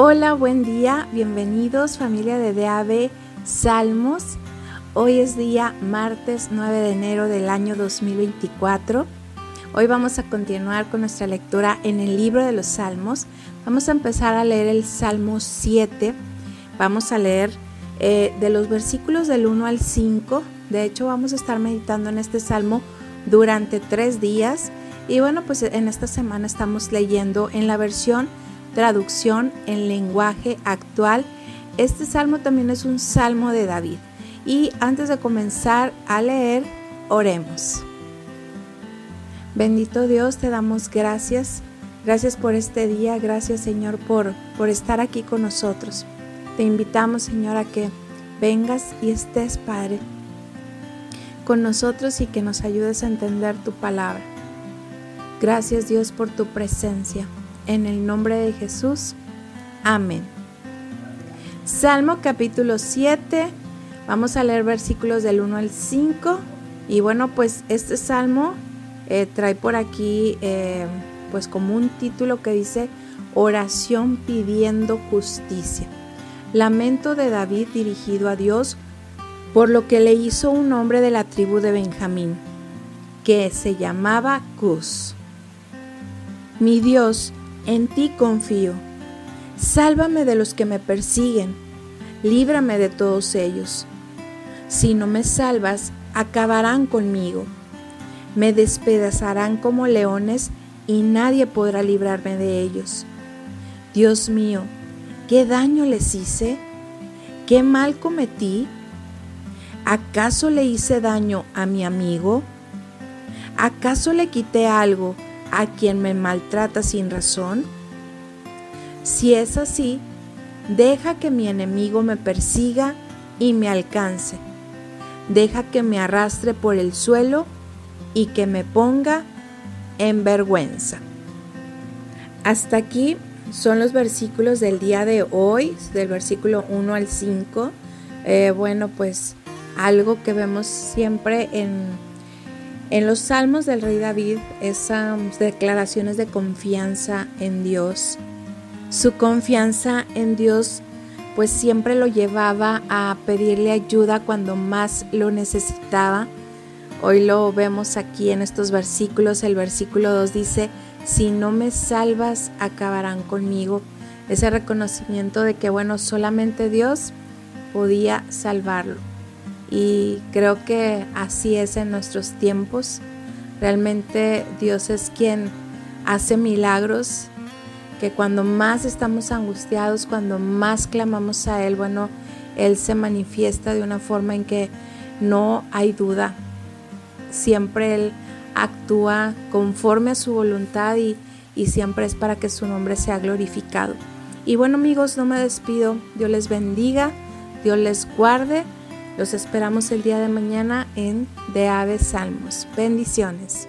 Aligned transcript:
Hola, 0.00 0.34
buen 0.34 0.62
día, 0.62 1.08
bienvenidos 1.12 1.98
familia 1.98 2.38
de 2.38 2.54
DAB 2.54 3.10
Salmos. 3.44 4.38
Hoy 4.94 5.18
es 5.18 5.36
día 5.36 5.74
martes 5.82 6.50
9 6.52 6.78
de 6.78 6.92
enero 6.92 7.26
del 7.26 7.48
año 7.48 7.74
2024. 7.74 9.06
Hoy 9.74 9.86
vamos 9.88 10.20
a 10.20 10.22
continuar 10.22 10.88
con 10.88 11.00
nuestra 11.00 11.26
lectura 11.26 11.80
en 11.82 11.98
el 11.98 12.16
libro 12.16 12.44
de 12.46 12.52
los 12.52 12.66
Salmos. 12.66 13.26
Vamos 13.64 13.88
a 13.88 13.90
empezar 13.90 14.34
a 14.34 14.44
leer 14.44 14.68
el 14.68 14.84
Salmo 14.84 15.40
7. 15.40 16.14
Vamos 16.78 17.10
a 17.10 17.18
leer 17.18 17.50
eh, 17.98 18.32
de 18.38 18.50
los 18.50 18.68
versículos 18.68 19.26
del 19.26 19.48
1 19.48 19.66
al 19.66 19.80
5. 19.80 20.44
De 20.70 20.84
hecho, 20.84 21.06
vamos 21.06 21.32
a 21.32 21.34
estar 21.34 21.58
meditando 21.58 22.08
en 22.08 22.18
este 22.18 22.38
Salmo 22.38 22.82
durante 23.26 23.80
tres 23.80 24.20
días. 24.20 24.70
Y 25.08 25.18
bueno, 25.18 25.42
pues 25.42 25.64
en 25.64 25.88
esta 25.88 26.06
semana 26.06 26.46
estamos 26.46 26.92
leyendo 26.92 27.50
en 27.52 27.66
la 27.66 27.76
versión 27.76 28.28
traducción 28.78 29.50
en 29.66 29.88
lenguaje 29.88 30.56
actual. 30.64 31.24
Este 31.78 32.06
salmo 32.06 32.38
también 32.38 32.70
es 32.70 32.84
un 32.84 33.00
salmo 33.00 33.50
de 33.50 33.66
David. 33.66 33.96
Y 34.46 34.70
antes 34.78 35.08
de 35.08 35.18
comenzar 35.18 35.92
a 36.06 36.22
leer, 36.22 36.62
oremos. 37.08 37.82
Bendito 39.56 40.06
Dios, 40.06 40.36
te 40.36 40.48
damos 40.48 40.88
gracias. 40.90 41.60
Gracias 42.06 42.36
por 42.36 42.54
este 42.54 42.86
día, 42.86 43.18
gracias 43.18 43.62
Señor 43.62 43.98
por, 43.98 44.32
por 44.56 44.68
estar 44.68 45.00
aquí 45.00 45.22
con 45.24 45.42
nosotros. 45.42 46.06
Te 46.56 46.62
invitamos 46.62 47.24
Señor 47.24 47.56
a 47.56 47.64
que 47.64 47.90
vengas 48.40 48.94
y 49.02 49.10
estés 49.10 49.58
Padre 49.58 49.98
con 51.44 51.62
nosotros 51.62 52.20
y 52.20 52.26
que 52.26 52.42
nos 52.42 52.62
ayudes 52.62 53.02
a 53.02 53.08
entender 53.08 53.56
tu 53.56 53.72
palabra. 53.72 54.22
Gracias 55.40 55.88
Dios 55.88 56.12
por 56.12 56.30
tu 56.30 56.46
presencia. 56.46 57.26
En 57.68 57.84
el 57.84 58.06
nombre 58.06 58.36
de 58.36 58.52
Jesús. 58.54 59.14
Amén. 59.84 60.22
Salmo 61.66 62.18
capítulo 62.22 62.78
7. 62.78 63.46
Vamos 64.06 64.38
a 64.38 64.42
leer 64.42 64.64
versículos 64.64 65.22
del 65.22 65.42
1 65.42 65.54
al 65.58 65.68
5. 65.68 66.38
Y 66.88 67.00
bueno, 67.00 67.28
pues 67.28 67.64
este 67.68 67.98
salmo 67.98 68.54
eh, 69.06 69.28
trae 69.32 69.54
por 69.54 69.76
aquí 69.76 70.38
eh, 70.40 70.86
pues 71.30 71.46
como 71.46 71.76
un 71.76 71.90
título 71.90 72.42
que 72.42 72.52
dice 72.52 72.88
oración 73.34 74.16
pidiendo 74.16 74.98
justicia. 75.10 75.86
Lamento 76.54 77.14
de 77.14 77.28
David 77.28 77.68
dirigido 77.74 78.30
a 78.30 78.36
Dios 78.36 78.78
por 79.52 79.68
lo 79.68 79.86
que 79.86 80.00
le 80.00 80.14
hizo 80.14 80.50
un 80.50 80.72
hombre 80.72 81.02
de 81.02 81.10
la 81.10 81.24
tribu 81.24 81.60
de 81.60 81.72
Benjamín, 81.72 82.38
que 83.24 83.50
se 83.50 83.76
llamaba 83.76 84.40
Cus. 84.58 85.14
Mi 86.60 86.80
Dios, 86.80 87.32
en 87.68 87.86
ti 87.86 88.10
confío. 88.16 88.72
Sálvame 89.58 90.24
de 90.24 90.34
los 90.34 90.54
que 90.54 90.64
me 90.64 90.78
persiguen, 90.78 91.54
líbrame 92.22 92.78
de 92.78 92.88
todos 92.88 93.34
ellos. 93.34 93.84
Si 94.68 94.94
no 94.94 95.06
me 95.06 95.22
salvas, 95.22 95.92
acabarán 96.14 96.86
conmigo. 96.86 97.44
Me 98.34 98.54
despedazarán 98.54 99.58
como 99.58 99.86
leones 99.86 100.50
y 100.86 101.02
nadie 101.02 101.46
podrá 101.46 101.82
librarme 101.82 102.38
de 102.38 102.62
ellos. 102.62 103.04
Dios 103.92 104.30
mío, 104.30 104.62
¿qué 105.28 105.44
daño 105.44 105.84
les 105.84 106.14
hice? 106.14 106.58
¿Qué 107.46 107.62
mal 107.62 107.98
cometí? 107.98 108.66
¿Acaso 109.84 110.48
le 110.48 110.64
hice 110.64 111.02
daño 111.02 111.44
a 111.52 111.66
mi 111.66 111.84
amigo? 111.84 112.42
¿Acaso 113.58 114.14
le 114.14 114.28
quité 114.28 114.66
algo 114.66 115.14
a 115.50 115.66
quien 115.66 116.00
me 116.00 116.14
maltrata 116.14 116.82
sin 116.82 117.10
razón? 117.10 117.64
Si 119.02 119.34
es 119.34 119.56
así, 119.56 120.00
deja 120.68 121.14
que 121.14 121.30
mi 121.30 121.48
enemigo 121.48 122.02
me 122.02 122.16
persiga 122.16 122.94
y 123.38 123.52
me 123.52 123.68
alcance. 123.68 124.36
Deja 125.28 125.62
que 125.62 125.82
me 125.82 125.98
arrastre 125.98 126.54
por 126.54 126.76
el 126.76 126.94
suelo 126.94 127.46
y 128.14 128.26
que 128.26 128.46
me 128.46 128.64
ponga 128.64 129.22
en 129.98 130.24
vergüenza. 130.24 130.98
Hasta 132.44 132.76
aquí 132.76 133.16
son 133.52 133.78
los 133.78 133.92
versículos 133.92 134.60
del 134.60 134.78
día 134.78 135.04
de 135.04 135.24
hoy, 135.30 135.76
del 135.92 136.08
versículo 136.08 136.64
1 136.68 136.94
al 136.94 137.08
5. 137.08 137.70
Eh, 138.24 138.52
bueno, 138.56 138.88
pues 138.88 139.34
algo 139.76 140.22
que 140.22 140.32
vemos 140.32 140.66
siempre 140.66 141.48
en 141.52 142.07
en 142.90 143.06
los 143.06 143.18
salmos 143.18 143.66
del 143.66 143.82
rey 143.82 143.98
David, 143.98 144.38
esas 144.60 145.38
declaraciones 145.38 146.16
de 146.16 146.26
confianza 146.26 147.26
en 147.40 147.64
Dios, 147.64 148.18
su 148.90 149.12
confianza 149.12 150.06
en 150.14 150.36
Dios 150.36 150.82
pues 151.38 151.50
siempre 151.50 151.94
lo 151.94 152.08
llevaba 152.08 152.82
a 152.88 153.16
pedirle 153.24 153.70
ayuda 153.70 154.18
cuando 154.18 154.56
más 154.56 155.06
lo 155.12 155.30
necesitaba. 155.30 156.26
Hoy 157.00 157.24
lo 157.24 157.52
vemos 157.52 157.96
aquí 157.96 158.30
en 158.30 158.42
estos 158.42 158.72
versículos. 158.72 159.44
El 159.44 159.54
versículo 159.54 160.10
2 160.10 160.32
dice, 160.32 160.68
si 161.04 161.30
no 161.30 161.52
me 161.52 161.70
salvas, 161.70 162.50
acabarán 162.58 163.22
conmigo. 163.22 163.82
Ese 164.28 164.50
reconocimiento 164.50 165.42
de 165.42 165.54
que, 165.54 165.70
bueno, 165.70 165.98
solamente 165.98 166.70
Dios 166.70 167.12
podía 167.72 168.24
salvarlo. 168.30 168.96
Y 169.70 170.18
creo 170.32 170.64
que 170.64 171.04
así 171.14 171.56
es 171.56 171.76
en 171.76 171.90
nuestros 171.90 172.32
tiempos. 172.32 173.00
Realmente 173.60 174.46
Dios 174.60 174.88
es 174.90 175.12
quien 175.14 175.50
hace 176.06 176.36
milagros, 176.36 177.26
que 178.00 178.10
cuando 178.10 178.44
más 178.44 178.84
estamos 178.84 179.32
angustiados, 179.32 180.06
cuando 180.06 180.38
más 180.38 180.86
clamamos 180.86 181.48
a 181.48 181.66
Él, 181.66 181.76
bueno, 181.76 182.08
Él 182.56 182.76
se 182.76 182.94
manifiesta 182.94 183.74
de 183.74 183.82
una 183.82 183.98
forma 183.98 184.34
en 184.34 184.44
que 184.44 184.70
no 185.20 185.64
hay 185.72 185.92
duda. 185.92 186.34
Siempre 187.30 187.94
Él 187.94 188.12
actúa 188.54 189.34
conforme 189.50 190.12
a 190.12 190.14
su 190.14 190.32
voluntad 190.32 190.96
y, 190.96 191.16
y 191.54 191.66
siempre 191.66 192.06
es 192.06 192.14
para 192.14 192.36
que 192.36 192.48
su 192.48 192.66
nombre 192.66 192.96
sea 192.96 193.18
glorificado. 193.18 193.94
Y 194.46 194.56
bueno 194.56 194.76
amigos, 194.76 195.18
no 195.18 195.26
me 195.26 195.38
despido. 195.38 195.96
Dios 196.14 196.30
les 196.30 196.48
bendiga, 196.48 197.10
Dios 197.64 197.76
les 197.76 198.08
guarde 198.16 198.64
los 199.18 199.34
esperamos 199.34 199.90
el 199.90 200.04
día 200.04 200.20
de 200.20 200.28
mañana 200.28 200.86
en 200.94 201.26
De 201.52 201.66
Aves 201.66 202.06
Salmos. 202.06 202.68
Bendiciones. 202.76 203.68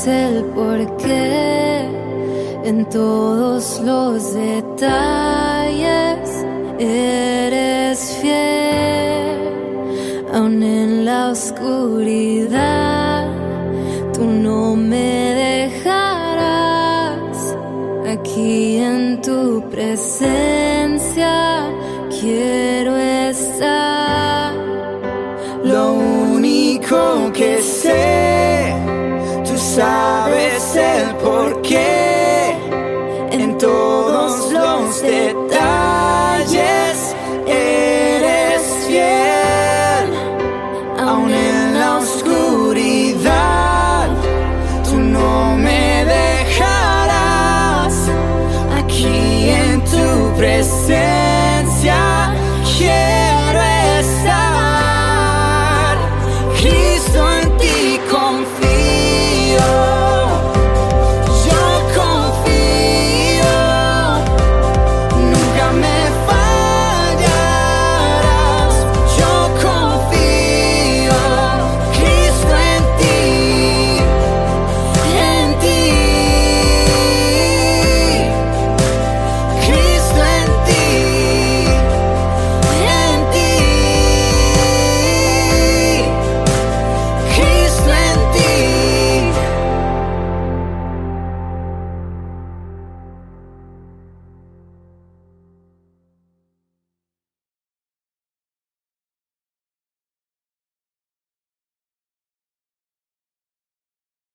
sabes 0.00 0.06
el 0.06 0.44
porqué 0.54 1.84
en 2.64 2.88
todos 2.88 3.82
los 3.84 4.32
detalles 4.34 6.44
eres 6.78 7.98
fiel, 8.20 9.40
aun 10.32 10.62
en 10.62 11.04
la 11.04 11.30
oscuridad, 11.30 13.26
tú 14.14 14.24
no 14.24 14.76
me 14.76 15.34
dejarás 15.46 17.56
aquí 18.08 18.76
en 18.78 19.20
tu 19.20 19.62
presencia. 19.70 21.66
Quiero 22.20 22.96
estar. 22.96 24.52
Lo 25.64 25.94
único 25.94 27.32
que 27.32 27.62
sé, 27.62 28.59
sabes 29.74 30.74
el 30.74 31.14
porqué 31.16 32.56
en 33.30 33.56
todos 33.56 34.52
los 34.52 35.00
detalles 35.00 36.54
eres 37.46 38.62
fiel 38.84 40.06
aún 40.98 41.30
en 41.30 41.78
la 41.78 41.98
oscuridad 41.98 43.28
tú 44.88 44.96
no 44.96 45.56
me 45.56 46.04
dejarás 46.04 47.94
aquí 48.76 49.50
en 49.50 49.80
tu 49.84 50.36
presencia. 50.36 52.00